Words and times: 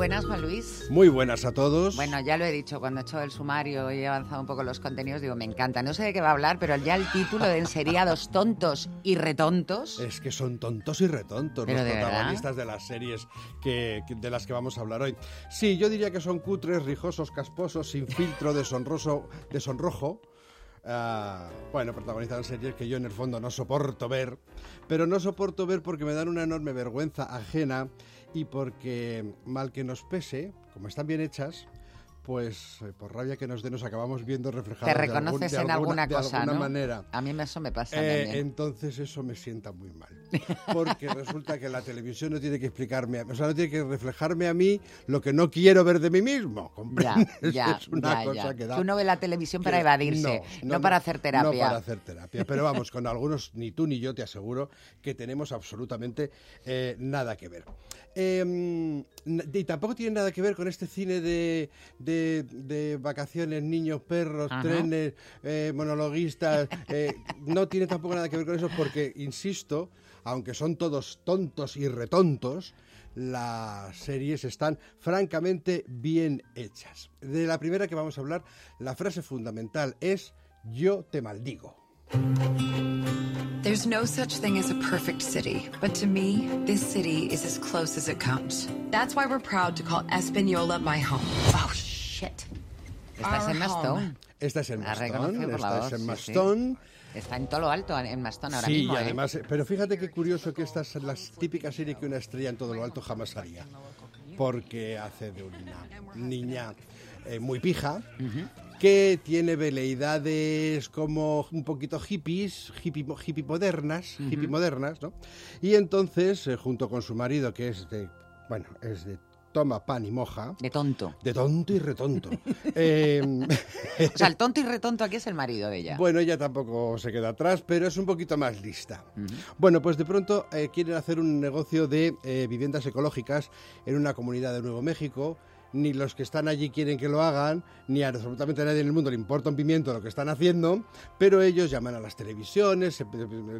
buenas, 0.00 0.24
Juan 0.24 0.40
Luis. 0.40 0.86
Muy 0.88 1.10
buenas 1.10 1.44
a 1.44 1.52
todos. 1.52 1.94
Bueno, 1.94 2.18
ya 2.20 2.38
lo 2.38 2.46
he 2.46 2.52
dicho, 2.52 2.80
cuando 2.80 3.00
he 3.00 3.02
hecho 3.02 3.20
el 3.20 3.30
sumario 3.30 3.92
y 3.92 3.98
he 3.98 4.08
avanzado 4.08 4.40
un 4.40 4.46
poco 4.46 4.62
los 4.62 4.80
contenidos, 4.80 5.20
digo, 5.20 5.36
me 5.36 5.44
encanta. 5.44 5.82
No 5.82 5.92
sé 5.92 6.04
de 6.04 6.14
qué 6.14 6.22
va 6.22 6.28
a 6.28 6.32
hablar, 6.32 6.58
pero 6.58 6.74
ya 6.76 6.96
el 6.96 7.04
título 7.12 7.44
de 7.44 7.58
Enseriados 7.58 8.30
tontos 8.30 8.88
y 9.02 9.16
retontos. 9.16 10.00
Es 10.00 10.22
que 10.22 10.32
son 10.32 10.58
tontos 10.58 11.02
y 11.02 11.06
retontos 11.06 11.66
¿Pero 11.66 11.80
los 11.80 11.86
de 11.86 12.00
protagonistas 12.00 12.56
de 12.56 12.64
las 12.64 12.86
series 12.86 13.28
que, 13.60 14.00
de 14.08 14.30
las 14.30 14.46
que 14.46 14.54
vamos 14.54 14.78
a 14.78 14.80
hablar 14.80 15.02
hoy. 15.02 15.14
Sí, 15.50 15.76
yo 15.76 15.90
diría 15.90 16.10
que 16.10 16.22
son 16.22 16.38
cutres, 16.38 16.82
rijosos, 16.82 17.30
casposos, 17.30 17.90
sin 17.90 18.08
filtro, 18.08 18.54
deshonroso, 18.54 19.28
deshonrojo. 19.50 20.22
Ah, 20.82 21.50
bueno, 21.72 21.92
protagonizan 21.92 22.42
series 22.42 22.74
que 22.74 22.88
yo 22.88 22.96
en 22.96 23.04
el 23.04 23.10
fondo 23.10 23.38
no 23.38 23.50
soporto 23.50 24.08
ver, 24.08 24.38
pero 24.88 25.06
no 25.06 25.20
soporto 25.20 25.66
ver 25.66 25.82
porque 25.82 26.06
me 26.06 26.14
dan 26.14 26.28
una 26.28 26.44
enorme 26.44 26.72
vergüenza 26.72 27.24
ajena 27.24 27.90
y 28.32 28.44
porque, 28.44 29.34
mal 29.44 29.72
que 29.72 29.84
nos 29.84 30.02
pese, 30.04 30.52
como 30.72 30.88
están 30.88 31.06
bien 31.06 31.20
hechas, 31.20 31.66
pues 32.22 32.76
eh, 32.82 32.92
por 32.96 33.14
rabia 33.14 33.36
que 33.36 33.46
nos 33.46 33.62
dé 33.62 33.70
nos 33.70 33.82
acabamos 33.82 34.24
viendo 34.24 34.50
reflejados 34.50 34.92
Te 34.92 34.98
de 34.98 35.04
algún- 35.04 35.16
reconoces 35.24 35.52
de 35.52 35.56
en 35.58 35.70
alguna, 35.70 35.72
alguna 36.02 36.06
de 36.06 36.14
cosa, 36.14 36.36
alguna 36.42 36.52
¿no? 36.54 36.60
manera. 36.60 37.04
A 37.12 37.20
mí 37.22 37.32
me- 37.32 37.44
eso 37.44 37.60
me 37.60 37.72
pasa 37.72 37.96
Eh, 37.96 38.24
también. 38.24 38.46
entonces 38.46 38.98
eso 38.98 39.22
me 39.22 39.34
sienta 39.34 39.72
muy 39.72 39.90
mal. 39.92 40.10
Porque 40.72 41.08
resulta 41.08 41.58
que 41.58 41.68
la 41.68 41.82
televisión 41.82 42.32
no 42.32 42.40
tiene 42.40 42.58
que 42.60 42.66
explicarme, 42.66 43.22
o 43.22 43.34
sea, 43.34 43.46
no 43.48 43.54
tiene 43.54 43.70
que 43.70 43.82
reflejarme 43.82 44.48
a 44.48 44.54
mí 44.54 44.80
lo 45.06 45.20
que 45.20 45.32
no 45.32 45.50
quiero 45.50 45.82
ver 45.82 45.98
de 46.00 46.10
mí 46.10 46.22
mismo. 46.22 46.68
Ya, 46.68 46.74
¿comprendes? 46.74 47.28
ya, 47.54 47.70
es 47.80 47.88
una 47.88 48.20
ya, 48.20 48.24
cosa 48.24 48.42
ya. 48.50 48.54
que 48.54 48.66
da... 48.66 48.74
Que 48.76 48.80
uno 48.82 48.96
ve 48.96 49.04
la 49.04 49.16
televisión 49.18 49.62
para 49.62 49.80
evadirse, 49.80 50.42
no, 50.62 50.80
para 50.80 50.96
hacer 50.96 51.18
terapia. 51.18 51.50
No 51.50 51.58
para 51.58 51.78
hacer 51.78 51.98
terapia. 52.00 52.44
Pero 52.44 52.64
vamos, 52.64 52.90
con 52.90 53.06
algunos, 53.06 53.52
ni 53.54 53.72
tú 53.72 53.86
ni 53.86 53.98
yo 53.98 54.14
te 54.14 54.22
aseguro 54.22 54.70
que 55.02 55.14
tenemos 55.14 55.52
absolutamente 55.52 56.30
eh, 56.64 56.96
nada 56.98 57.36
que 57.36 57.48
ver. 57.48 57.64
Eh, 58.14 58.40
n- 58.40 59.04
y 59.52 59.64
tampoco 59.64 59.94
tiene 59.94 60.12
nada 60.16 60.32
que 60.32 60.42
ver 60.42 60.56
con 60.56 60.66
este 60.68 60.86
cine 60.86 61.20
de, 61.20 61.70
de- 61.98 62.09
de 62.10 62.98
vacaciones, 63.00 63.62
niños, 63.62 64.00
perros, 64.02 64.50
Ajá. 64.50 64.62
trenes, 64.62 65.14
eh, 65.42 65.72
monologuistas. 65.74 66.68
eh, 66.88 67.14
no 67.46 67.68
tiene 67.68 67.86
tampoco 67.86 68.14
nada 68.14 68.28
que 68.28 68.36
ver 68.36 68.46
con 68.46 68.56
eso 68.56 68.68
porque, 68.76 69.12
insisto, 69.16 69.90
aunque 70.24 70.54
son 70.54 70.76
todos 70.76 71.20
tontos 71.24 71.76
y 71.76 71.88
retontos, 71.88 72.74
las 73.14 73.96
series 73.96 74.44
están 74.44 74.78
francamente 74.98 75.84
bien 75.88 76.42
hechas. 76.54 77.10
De 77.20 77.46
la 77.46 77.58
primera 77.58 77.88
que 77.88 77.94
vamos 77.94 78.16
a 78.18 78.20
hablar, 78.20 78.44
la 78.78 78.94
frase 78.94 79.22
fundamental 79.22 79.96
es 80.00 80.32
yo 80.64 81.04
te 81.10 81.20
maldigo. 81.22 81.76
There's 83.62 83.86
no 83.86 84.06
such 84.06 84.38
thing 84.38 84.58
as 84.58 84.70
a 84.70 84.74
perfect 84.76 85.20
city, 85.20 85.68
but 85.82 85.94
to 85.96 86.06
me, 86.06 86.48
this 86.64 86.80
city 86.80 87.26
is 87.30 87.44
as 87.44 87.58
close 87.58 87.98
as 87.98 88.08
it 88.08 88.18
comes. 88.18 88.66
That's 88.90 89.14
why 89.14 89.26
we're 89.26 89.38
proud 89.38 89.76
to 89.76 89.82
call 89.82 90.02
Espanola 90.10 90.78
my 90.78 90.98
home. 90.98 91.20
Oh, 91.52 91.70
shit. 92.20 92.42
Estás 93.16 93.44
en 93.44 93.50
Our 93.50 93.58
Mastone. 93.58 93.88
home. 94.06 94.14
Esta 94.40 94.60
es 94.60 94.70
en 94.70 94.80
Mastón, 94.80 95.34
por 95.36 95.48
la 95.48 95.56
esta 95.56 95.78
voz, 95.80 95.86
es 95.86 95.92
en 95.92 95.98
sí, 96.00 96.04
Mastón. 96.06 96.78
sí. 97.12 97.18
Está 97.18 97.36
en 97.36 97.48
todo 97.48 97.60
lo 97.60 97.70
alto, 97.70 97.98
en 97.98 98.22
Mastone 98.22 98.54
ahora 98.56 98.66
Sí, 98.68 98.72
mismo. 98.74 98.94
y 98.94 98.96
¿eh? 98.96 99.00
además, 99.00 99.34
eh, 99.34 99.42
pero 99.48 99.64
fíjate 99.66 99.98
qué 99.98 100.10
curioso 100.10 100.54
que 100.54 100.62
esta 100.62 100.82
es 100.82 100.94
la 101.02 101.14
típica 101.38 101.72
serie 101.72 101.96
que 101.96 102.06
una 102.06 102.16
estrella 102.18 102.50
en 102.50 102.56
todo 102.56 102.72
lo 102.74 102.84
alto 102.84 103.00
jamás 103.00 103.36
haría. 103.36 103.66
Porque 104.36 104.96
hace 104.96 105.32
de 105.32 105.42
una 105.42 105.86
niña 106.14 106.72
eh, 107.26 107.40
muy 107.40 107.58
pija, 107.60 108.00
que 108.78 109.18
tiene 109.22 109.56
veleidades 109.56 110.88
como 110.88 111.46
un 111.52 111.64
poquito 111.64 111.98
hippies, 112.00 112.72
hippie, 112.82 113.04
hippie 113.26 113.44
modernas, 113.44 114.16
hippie 114.18 114.48
modernas, 114.48 115.02
¿no? 115.02 115.12
Y 115.60 115.74
entonces, 115.74 116.46
eh, 116.46 116.56
junto 116.56 116.88
con 116.88 117.02
su 117.02 117.14
marido, 117.14 117.52
que 117.52 117.68
es 117.68 117.90
de, 117.90 118.08
bueno, 118.48 118.66
es 118.80 119.04
de 119.04 119.18
toma 119.52 119.84
pan 119.84 120.04
y 120.06 120.10
moja, 120.10 120.54
De 120.60 120.70
tonto. 120.70 121.14
de 121.22 121.32
tonto 121.34 121.72
y 121.72 121.78
retonto. 121.78 122.30
eh, 122.74 123.20
O 124.14 124.16
sea, 124.18 124.26
el 124.28 124.36
tonto 124.36 124.60
y 124.60 124.62
retonto 124.62 125.04
aquí 125.04 125.16
es 125.16 125.26
el 125.26 125.34
marido 125.34 125.68
de 125.70 125.78
ella. 125.78 125.96
bueno, 125.96 126.20
ella 126.20 126.38
tampoco 126.38 126.96
se 126.98 127.10
queda 127.12 127.30
atrás, 127.30 127.62
pero 127.66 127.86
es 127.86 127.96
un 127.96 128.06
poquito 128.06 128.36
más 128.36 128.60
lista. 128.62 129.04
Bueno, 129.58 129.82
pues 129.82 129.96
de 129.96 130.04
pronto 130.04 130.46
eh, 130.52 130.68
quieren 130.72 130.94
hacer 130.94 131.18
un 131.18 131.40
negocio 131.40 131.88
de 131.88 132.14
eh, 132.24 132.46
viviendas 132.48 132.86
ecológicas 132.86 133.50
en 133.86 133.96
una 133.96 134.14
comunidad 134.14 134.52
de 134.54 134.62
Nuevo 134.62 134.82
México. 134.82 135.36
Ni 135.72 135.92
los 135.92 136.14
que 136.14 136.22
están 136.22 136.48
allí 136.48 136.70
quieren 136.70 136.98
que 136.98 137.08
lo 137.08 137.22
hagan, 137.22 137.62
ni 137.88 138.02
a 138.02 138.08
absolutamente 138.08 138.64
nadie 138.64 138.80
en 138.80 138.86
el 138.86 138.92
mundo 138.92 139.10
le 139.10 139.16
importa 139.16 139.50
un 139.50 139.56
pimiento 139.56 139.92
lo 139.92 140.02
que 140.02 140.08
están 140.08 140.28
haciendo, 140.28 140.84
pero 141.18 141.42
ellos 141.42 141.70
llaman 141.70 141.94
a 141.94 142.00
las 142.00 142.16
televisiones, 142.16 143.04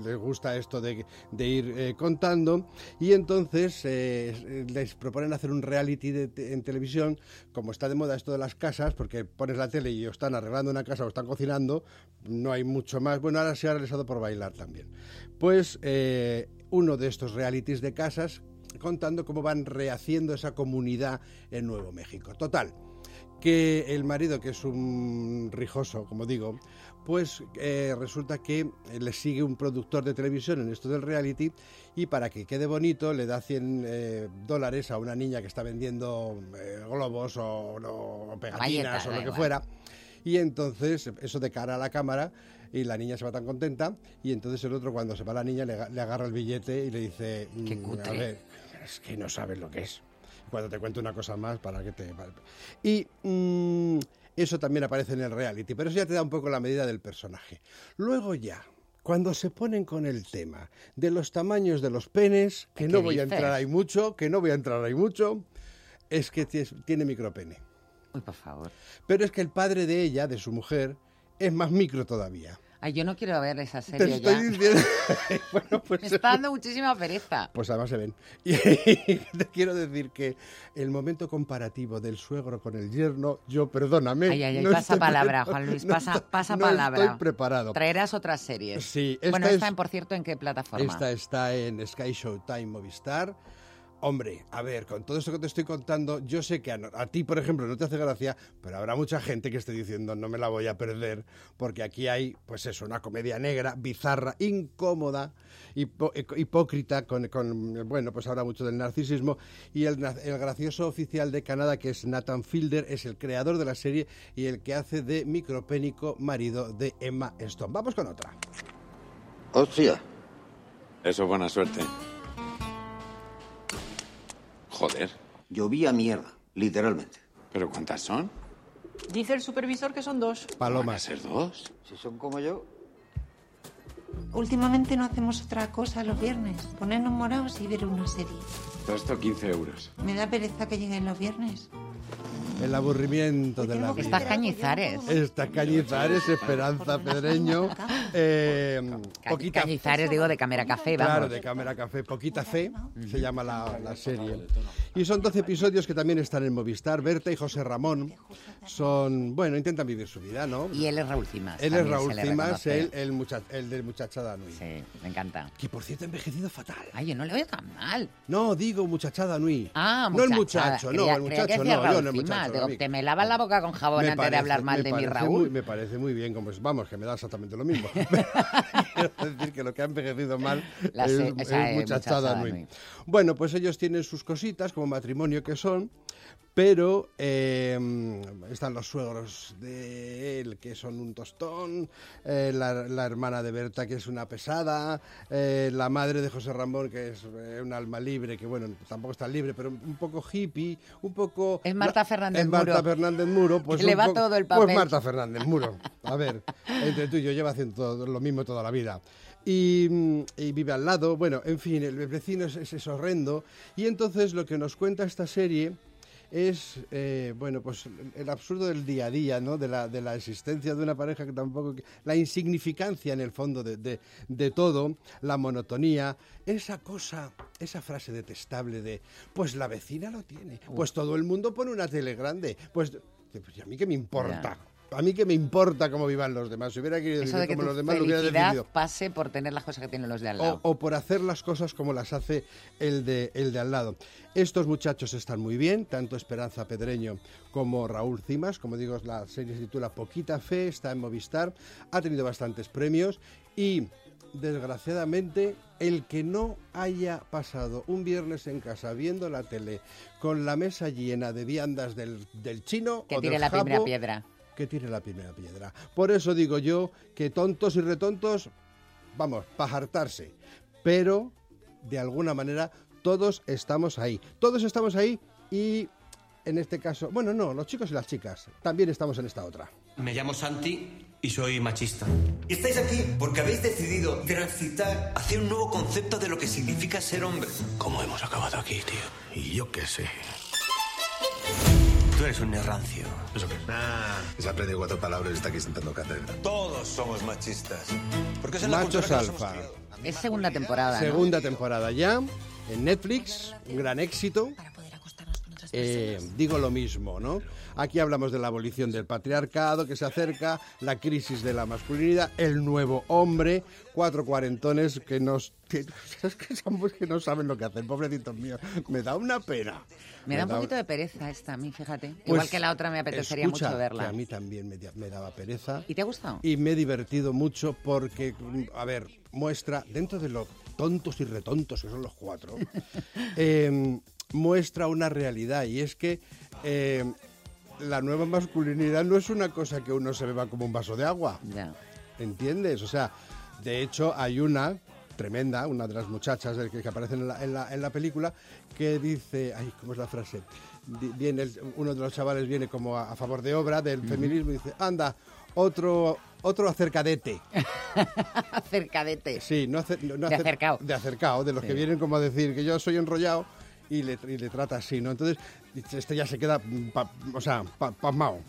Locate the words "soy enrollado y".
362.79-364.03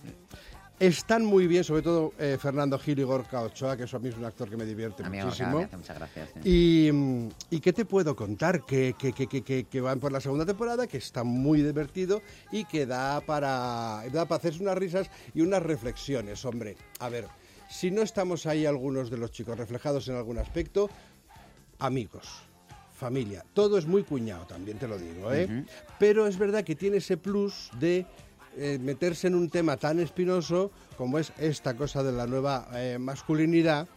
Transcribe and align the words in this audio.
Están 0.80 1.24
muy 1.26 1.46
bien, 1.46 1.64
sobre 1.64 1.84
todo 1.84 2.12
eh, 2.18 2.40
Fernando 2.42 2.80
Gil 2.80 2.98
y 2.98 3.04
Gorka 3.04 3.42
Ochoa, 3.42 3.78
que 3.78 3.84
eso 3.84 3.98
a 3.98 4.00
mí 4.00 4.10
es 4.10 4.18
un 4.18 4.26
actor 4.26 4.50
que 4.50 4.58
me 4.58 4.66
divierte 4.66 5.04
A 5.04 5.10
mí 5.12 5.20
muchísimo. 5.22 5.60
me 5.60 5.64
hace 5.66 5.78
muchas 5.78 5.96
gracias. 5.98 6.30
sí. 6.42 6.88
Y, 6.88 6.92
mm, 6.92 7.30
¿y 7.52 7.60
qué 7.60 7.72
te 7.72 7.86
puedo 7.86 8.16
contar? 8.16 8.66
Que, 8.66 8.96
que, 8.98 9.14
que, 9.14 9.28
que, 9.28 9.44
que- 9.44 9.66
que 9.66 9.82
van 9.82 10.00
por 10.00 10.12
la 10.12 10.20
segunda 10.20 10.44
temporada, 10.46 10.88
que 10.88 10.98
está 10.98 11.24
muy 11.24 11.62
divertido 11.62 12.22
y 12.52 12.66
que 12.66 12.88
da 12.88 13.22
para, 13.22 14.04
da 14.12 14.26
para 14.26 14.38
hacerse 14.40 14.64
unas 14.64 14.76
risas 14.78 15.10
y 15.36 15.42
unas 15.42 15.62
reflexiones, 15.62 16.44
hombre. 16.46 16.76
A 17.00 17.10
ver, 17.10 17.28
si 17.70 17.92
no 17.92 18.02
estamos 18.02 18.48
ahí 18.48 18.66
algunos 18.66 19.12
de 19.12 19.18
los 19.18 19.32
chicos 19.32 19.56
reflejados 19.60 20.08
en 20.08 20.16
algún 20.16 20.40
aspecto, 20.40 20.90
amigos, 21.78 22.28
familia, 23.06 23.44
todo 23.56 23.80
es 23.80 23.88
muy 23.88 24.04
cuñado, 24.04 24.46
también 24.46 24.78
te 24.78 24.88
lo 24.88 24.96
digo, 25.00 25.34
¿eh? 25.34 25.66
Pero 25.98 26.28
es 26.28 26.38
verdad 26.38 26.64
que 26.64 26.76
tiene 26.76 26.98
ese 26.98 27.18
plus 27.18 27.72
de 27.80 28.06
eh, 28.56 28.78
meterse 28.80 29.26
en 29.26 29.34
un 29.34 29.50
tema 29.50 29.76
tan 29.76 30.00
espinoso 30.00 30.70
como 30.98 31.18
es 31.18 31.34
esta 31.40 31.76
cosa 31.76 32.04
de 32.04 32.12
la 32.12 32.28
nueva 32.28 32.68
eh, 32.76 33.00
masculinidad 33.00 33.88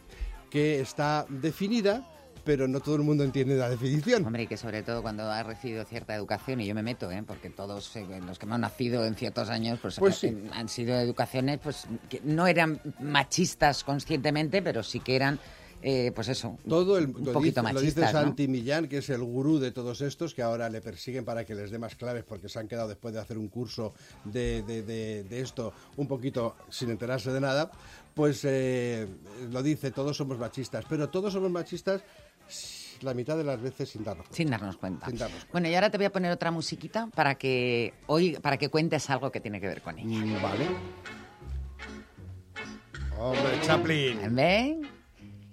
que 0.49 0.79
está 0.79 1.27
definida, 1.29 2.03
pero 2.43 2.67
no 2.67 2.79
todo 2.79 2.95
el 2.95 3.03
mundo 3.03 3.23
entiende 3.23 3.55
la 3.55 3.69
definición. 3.69 4.25
Hombre, 4.25 4.43
y 4.43 4.47
que 4.47 4.57
sobre 4.57 4.81
todo 4.81 5.03
cuando 5.03 5.29
has 5.29 5.45
recibido 5.45 5.85
cierta 5.85 6.15
educación, 6.15 6.61
y 6.61 6.65
yo 6.65 6.73
me 6.73 6.81
meto, 6.81 7.11
¿eh? 7.11 7.21
porque 7.25 7.51
todos 7.51 7.95
eh, 7.95 8.05
los 8.25 8.39
que 8.39 8.47
me 8.47 8.55
han 8.55 8.61
nacido 8.61 9.05
en 9.05 9.13
ciertos 9.13 9.49
años 9.49 9.77
pues, 9.79 9.99
Pues 9.99 10.15
sí. 10.17 10.35
han 10.51 10.67
sido 10.67 10.95
educaciones 10.99 11.59
pues 11.61 11.85
que 12.09 12.21
no 12.23 12.47
eran 12.47 12.81
machistas 12.99 13.83
conscientemente, 13.83 14.63
pero 14.63 14.81
sí 14.81 14.99
que 14.99 15.15
eran, 15.15 15.39
eh, 15.81 16.11
pues 16.15 16.27
eso, 16.29 16.57
Todo 16.67 16.97
el, 16.97 17.07
un 17.07 17.25
lo 17.25 17.33
poquito 17.33 17.61
dice, 17.61 17.73
lo 17.73 17.79
machistas. 17.79 17.95
dice 17.95 18.01
¿no? 18.01 18.11
Santi 18.11 18.47
Millán, 18.47 18.87
que 18.87 18.97
es 18.97 19.09
el 19.09 19.21
gurú 19.23 19.59
de 19.59 19.71
todos 19.71 20.01
estos, 20.01 20.33
que 20.33 20.41
ahora 20.41 20.67
le 20.69 20.81
persiguen 20.81 21.23
para 21.25 21.45
que 21.45 21.53
les 21.55 21.69
dé 21.71 21.77
más 21.77 21.95
claves 21.95 22.23
porque 22.23 22.49
se 22.49 22.57
han 22.59 22.67
quedado 22.67 22.87
después 22.89 23.13
de 23.13 23.19
hacer 23.19 23.37
un 23.37 23.47
curso 23.49 23.93
de, 24.23 24.63
de- 24.63 24.81
de- 24.83 25.23
de 25.23 25.41
esto 25.41 25.73
un 25.97 26.07
poquito 26.07 26.55
sin 26.69 26.89
enterarse 26.89 27.31
de 27.31 27.41
nada. 27.41 27.69
Pues 28.13 28.41
eh, 28.45 29.07
lo 29.51 29.61
dice, 29.61 29.91
todos 29.91 30.15
somos 30.17 30.37
machistas, 30.39 30.85
pero 30.89 31.09
todos 31.09 31.33
somos 31.33 31.51
machistas 31.51 32.01
la 33.01 33.13
mitad 33.13 33.35
de 33.37 33.43
las 33.43 33.61
veces 33.61 33.89
sin 33.89 34.03
darnos 34.05 34.25
cuenta. 34.27 34.37
Sin 34.37 34.49
darnos 34.49 34.77
cuenta. 34.77 35.05
Sin 35.07 35.17
darnos 35.17 35.39
cuenta. 35.39 35.51
Bueno, 35.51 35.67
y 35.67 35.75
ahora 35.75 35.89
te 35.91 35.97
voy 35.97 36.05
a 36.05 36.11
poner 36.11 36.31
otra 36.31 36.49
musiquita 36.51 37.07
para 37.13 37.35
que 37.35 37.93
hoy 38.07 38.37
para 38.41 38.57
que 38.57 38.69
cuentes 38.69 39.09
algo 39.09 39.31
que 39.31 39.41
tiene 39.41 39.59
que 39.59 39.67
ver 39.67 39.81
con 39.81 39.99
ella. 39.99 40.07
Mm, 40.07 40.41
Vale. 40.41 40.65
Hombre, 43.19 43.61
Chaplin. 43.63 44.35
¿Ven? 44.35 44.81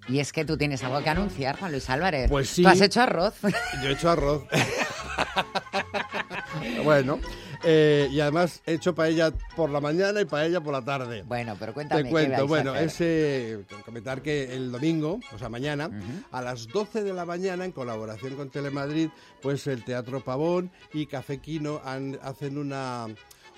Y 0.08 0.18
es 0.18 0.32
que 0.32 0.44
tú 0.44 0.56
tienes 0.56 0.82
algo 0.82 1.02
que 1.02 1.10
anunciar, 1.10 1.58
Juan 1.58 1.72
Luis 1.72 1.88
Álvarez. 1.88 2.28
Pues 2.30 2.48
sí. 2.48 2.62
Tú 2.62 2.68
has 2.68 2.80
hecho 2.80 3.02
arroz. 3.02 3.34
Yo 3.82 3.88
he 3.88 3.92
hecho 3.92 4.10
arroz. 4.10 4.44
bueno, 6.84 7.18
eh, 7.64 8.08
y 8.10 8.20
además 8.20 8.62
he 8.66 8.74
hecho 8.74 8.94
paella 8.94 9.32
por 9.54 9.70
la 9.70 9.80
mañana 9.80 10.20
y 10.20 10.24
paella 10.24 10.60
por 10.60 10.72
la 10.72 10.84
tarde. 10.84 11.22
Bueno, 11.22 11.56
pero 11.58 11.72
cuéntame. 11.72 12.02
Te 12.02 12.08
¿qué 12.08 12.14
vais 12.14 12.26
cuento, 12.28 12.46
bueno, 12.48 12.74
es 12.74 12.96
eh, 13.00 13.64
comentar 13.84 14.22
que 14.22 14.54
el 14.54 14.72
domingo, 14.72 15.20
o 15.34 15.38
sea, 15.38 15.48
mañana, 15.48 15.90
a 16.30 16.42
las 16.42 16.66
12 16.68 17.02
de 17.04 17.12
la 17.12 17.24
mañana, 17.24 17.64
en 17.64 17.72
colaboración 17.72 18.34
con 18.36 18.50
Telemadrid, 18.50 19.10
pues 19.40 19.66
el 19.66 19.84
Teatro 19.84 20.22
Pavón 20.24 20.70
y 20.92 21.06
Café 21.06 21.38
Quino 21.38 21.80
han- 21.84 22.18
hacen 22.22 22.58
una 22.58 23.06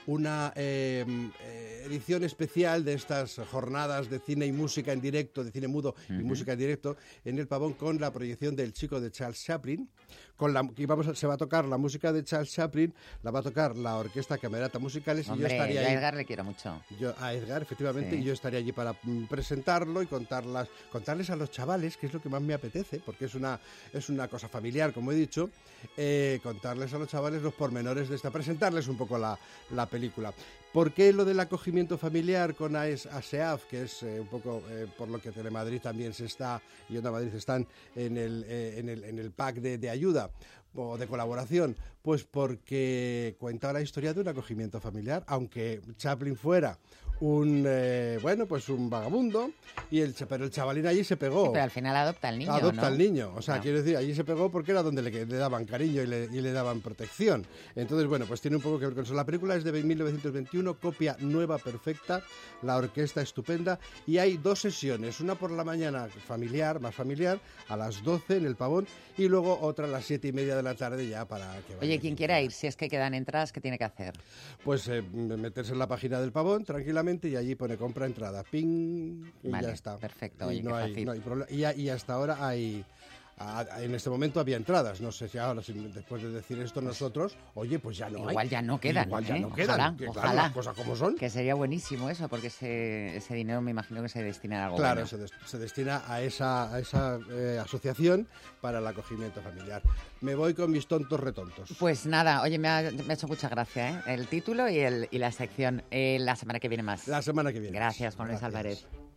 una 0.07 0.53
eh, 0.57 1.05
eh, 1.41 1.83
edición 1.87 2.25
especial 2.25 2.85
de 2.85 2.95
estas 2.95 3.41
jornadas 3.51 4.11
de 4.11 4.19
cine 4.19 4.47
y 4.47 4.53
música 4.53 4.93
en 4.93 5.01
directo, 5.01 5.43
de 5.45 5.51
cine 5.51 5.69
mudo 5.69 5.95
y 6.09 6.13
música 6.23 6.53
en 6.53 6.59
directo, 6.59 6.97
en 7.25 7.39
el 7.39 7.47
Pavón 7.47 7.73
con 7.75 8.01
la 8.01 8.13
proyección 8.13 8.55
del 8.57 8.73
chico 8.73 9.01
de 9.01 9.11
Charles 9.11 9.43
Chaplin. 9.43 9.89
Con 10.37 10.53
la, 10.53 10.69
y 10.77 10.85
vamos 10.87 11.07
a- 11.07 11.15
se 11.15 11.29
va 11.29 11.35
a 11.35 11.37
tocar 11.37 11.65
la 11.65 11.77
música 11.79 12.13
de 12.13 12.25
Charles 12.25 12.51
Chaplin, 12.53 12.93
la 13.23 13.31
va 13.31 13.39
a 13.39 13.43
tocar 13.43 13.77
la 13.77 13.97
Orquesta 13.97 14.37
Camerata 14.37 14.81
Musicales 14.81 15.29
y 15.29 15.31
Hombre, 15.31 15.49
yo 15.49 15.55
estaría 15.55 15.75
yo 15.83 15.87
a 15.87 15.91
ahí. 15.91 15.97
Edgar 15.97 16.15
le 16.17 16.25
quiero 16.25 16.43
mucho. 16.43 16.83
Yo, 16.99 17.15
a 17.21 17.33
Edgar, 17.33 17.63
efectivamente, 17.63 18.11
Sí. 18.11 18.17
y 18.17 18.25
yo 18.25 18.33
estaría 18.33 18.59
allí 18.59 18.73
para 18.73 18.95
mm, 19.01 19.27
presentarlo 19.27 20.03
y 20.03 20.07
contarlas, 20.07 20.69
contarles 20.91 21.31
a 21.31 21.37
los 21.37 21.53
chavales, 21.53 21.97
que 21.97 22.07
es 22.09 22.13
lo 22.13 22.21
que 22.21 22.29
más 22.29 22.43
me 22.43 22.53
apetece, 22.53 23.01
porque 23.07 23.27
es 23.27 23.35
una, 23.37 23.61
es 23.93 24.09
una 24.09 24.27
cosa 24.27 24.49
familiar, 24.49 24.93
como 24.93 25.13
he 25.13 25.15
dicho, 25.15 25.51
eh, 25.97 26.41
contarles 26.43 26.93
a 26.95 26.99
los 26.99 27.09
chavales 27.09 27.41
los 27.41 27.55
pormenores 27.55 28.09
de 28.09 28.17
esta, 28.17 28.31
presentarles 28.33 28.89
un 28.89 28.97
poco 28.97 29.17
la, 29.17 29.39
la 29.71 29.87
¿Por 30.73 30.93
qué 30.93 31.13
lo 31.13 31.25
del 31.25 31.39
acogimiento 31.39 31.97
familiar 31.99 32.55
con 32.55 32.75
ASEAF, 32.75 33.65
que 33.67 33.85
es 33.85 34.03
eh, 34.03 34.19
un 34.21 34.27
poco 34.27 34.61
eh, 34.69 34.89
por 34.99 35.09
lo 35.09 35.21
que 35.21 35.31
Telemadrid 35.31 35.81
también 35.81 36.13
se 36.13 36.25
está, 36.25 36.61
y 36.89 36.97
Onda 36.97 37.13
Madrid 37.13 37.33
están 37.35 37.67
en 37.95 38.17
el, 38.17 38.45
eh, 38.49 38.75
en 38.79 38.89
el, 38.89 39.05
en 39.05 39.19
el 39.21 39.31
pack 39.31 39.57
de 39.57 39.91
ayuda 39.91 40.31
o 40.75 40.99
de 40.99 41.07
colaboración? 41.07 41.77
Pues 42.05 42.23
porque 42.25 43.35
cuenta 43.39 43.73
la 43.73 43.81
historia 43.81 44.13
de 44.13 44.21
un 44.21 44.29
acogimiento 44.29 44.79
familiar, 44.79 45.25
aunque 45.27 45.81
Chaplin 45.97 46.37
fuera 46.37 46.79
un, 47.21 47.65
eh, 47.67 48.19
bueno, 48.21 48.45
pues 48.45 48.69
un 48.69 48.91
vagabundo, 48.91 49.53
y 49.91 50.01
el, 50.01 50.15
pero 50.29 50.45
el 50.45 50.51
chavalín 50.51 50.85
allí 50.87 51.05
se 51.05 51.17
pegó. 51.17 51.45
Sí, 51.45 51.51
pero 51.53 51.65
al 51.65 51.71
final 51.71 51.97
adopta 51.97 52.29
al 52.29 52.39
niño, 52.39 52.53
Adopta 52.53 52.81
¿no? 52.83 52.87
al 52.89 52.99
niño. 52.99 53.33
O 53.37 53.41
sea, 53.41 53.55
Ah. 53.55 53.61
quiero 53.61 53.79
decir, 53.79 53.97
allí 53.97 54.15
se 54.15 54.25
pegó 54.25 54.51
porque 54.51 54.73
era 54.73 54.83
donde 54.83 55.01
le, 55.01 55.25
le 55.25 55.37
daban 55.37 55.65
cariño 55.65 56.03
y 56.03 56.07
le, 56.09 56.25
y 56.25 56.41
le 56.41 56.53
daban 56.53 56.81
protección. 56.81 57.47
Entonces, 57.77 58.09
bueno, 58.09 58.27
pues 58.27 58.41
tiene 58.41 58.57
un 58.57 58.63
poco 58.63 58.79
que 58.81 58.87
ver 58.87 58.95
con 58.97 59.05
eso. 59.05 59.15
La 59.15 59.25
película 59.25 59.55
es 59.55 59.63
de 59.65 59.73
1921, 59.73 60.75
copia 60.79 61.17
nueva, 61.21 61.57
perfecta, 61.59 62.21
la 62.63 62.77
orquesta 62.77 63.23
estupenda, 63.23 63.79
y 64.07 64.19
hay 64.19 64.37
dos 64.37 64.59
sesiones, 64.61 65.21
una 65.21 65.37
por 65.37 65.53
la 65.53 65.63
mañana 65.65 66.09
familiar, 66.27 66.81
más 66.81 66.95
familiar, 66.95 67.39
a 67.69 67.77
las 67.77 68.03
12 68.03 68.39
en 68.39 68.45
el 68.45 68.57
Pavón, 68.57 68.87
y 69.17 69.29
luego 69.29 69.59
otra 69.61 69.87
a 69.87 69.89
las 69.89 70.05
7 70.05 70.29
y 70.29 70.33
media 70.33 70.57
de 70.57 70.63
la 70.65 70.75
tarde 70.75 71.09
ya 71.09 71.25
para 71.27 71.55
que 71.69 71.75
vaya 71.77 71.87
Oye, 71.87 71.94
quien 71.99 72.15
quiera 72.17 72.41
ir, 72.41 72.53
si 72.53 72.67
es 72.67 72.77
que 72.77 72.89
quedan 72.89 73.15
entradas, 73.15 73.53
¿qué 73.53 73.61
tiene 73.61 73.79
que 73.79 73.85
hacer? 73.85 74.15
Pues 74.65 74.89
eh, 74.89 75.03
meterse 75.03 75.73
en 75.73 75.79
la 75.79 75.87
página 75.87 76.21
del 76.21 76.33
Pavón 76.33 76.65
tranquilamente 76.65 77.29
y 77.29 77.37
allí 77.37 77.55
pone 77.55 77.77
compra 77.77 78.07
entrada, 78.07 78.43
ping, 78.45 79.25
y 79.43 79.51
Vale, 79.51 79.69
ya 79.69 79.75
está. 79.75 79.99
perfecto, 79.99 80.47
Y 80.47 80.49
oye, 80.49 80.63
no, 80.63 80.71
qué 80.71 80.77
hay, 80.77 80.89
fácil. 80.91 81.05
no 81.07 81.13
hay 81.13 81.21
problema. 81.21 81.51
Y, 81.51 81.65
a- 81.65 81.75
y 81.75 81.89
hasta 81.89 82.15
ahora 82.15 82.47
hay... 82.47 82.85
a- 83.37 83.61
a- 83.61 83.83
en 83.83 83.95
este 83.95 84.11
momento 84.11 84.39
había 84.41 84.57
entradas, 84.57 85.01
no 85.01 85.11
sé 85.11 85.29
si 85.29 85.39
ahora, 85.39 85.63
si 85.63 85.73
después 85.73 86.23
de 86.23 86.31
decir 86.31 86.59
esto 86.61 86.81
nosotros, 86.81 87.37
oye, 87.55 87.79
pues 87.79 87.97
ya 87.97 88.09
no 88.09 88.21
hay. 88.25 88.31
Igual 88.31 88.49
ya 88.49 88.63
no 88.63 88.79
quedan. 88.81 89.07
Igual 89.09 89.25
ya 89.25 89.37
¿eh? 89.37 89.41
no 89.41 89.53
quedan. 89.53 89.71
Ojalá, 89.81 89.97
que, 89.99 90.07
claro, 90.11 90.35
las 90.35 90.53
cosas 90.53 90.75
como 90.77 90.95
son. 90.97 91.17
Que 91.17 91.29
sería 91.31 91.55
buenísimo 91.55 92.11
eso, 92.11 92.29
porque 92.29 92.47
ese, 92.47 93.17
ese 93.17 93.35
dinero 93.35 93.61
me 93.61 93.71
imagino 93.73 94.03
que 94.03 94.09
se 94.09 94.23
destina 94.23 94.63
a 94.63 94.65
algo 94.67 94.77
Claro, 94.77 94.95
bueno. 95.03 95.09
se, 95.09 95.19
des- 95.19 95.33
se 95.47 95.59
destina 95.59 96.03
a 96.07 96.21
esa, 96.23 96.73
a 96.73 96.79
esa 96.79 97.19
eh, 97.33 97.59
asociación 97.63 98.29
para 98.61 98.79
el 98.79 98.87
acogimiento 98.87 99.41
familiar. 99.43 99.83
Me 100.21 100.35
voy 100.35 100.55
con 100.55 100.71
mis 100.71 100.87
tontos 100.87 101.19
retontos. 101.21 101.71
Pues 101.79 102.07
nada, 102.07 102.43
oye, 102.43 102.59
me 102.59 102.69
ha, 102.69 102.83
me 102.91 103.05
ha 103.11 103.15
hecho 103.15 103.27
mucha 103.29 103.49
gracia 103.49 103.91
¿eh? 103.91 104.03
el 104.15 104.27
título 104.29 104.69
y, 104.69 104.79
el, 104.79 105.09
y 105.11 105.19
la 105.19 105.33
sección. 105.33 105.83
Eh, 105.91 106.19
la 106.21 106.37
semana 106.37 106.61
que 106.61 106.69
viene 106.69 106.83
más. 106.83 107.09
La 107.09 107.21
semana 107.21 107.53
que 107.53 107.61
viene. 107.61 107.77
Gracias, 107.77 108.15
Juan 108.15 108.29
Luis. 108.29 108.43
Álvarez. 108.43 108.87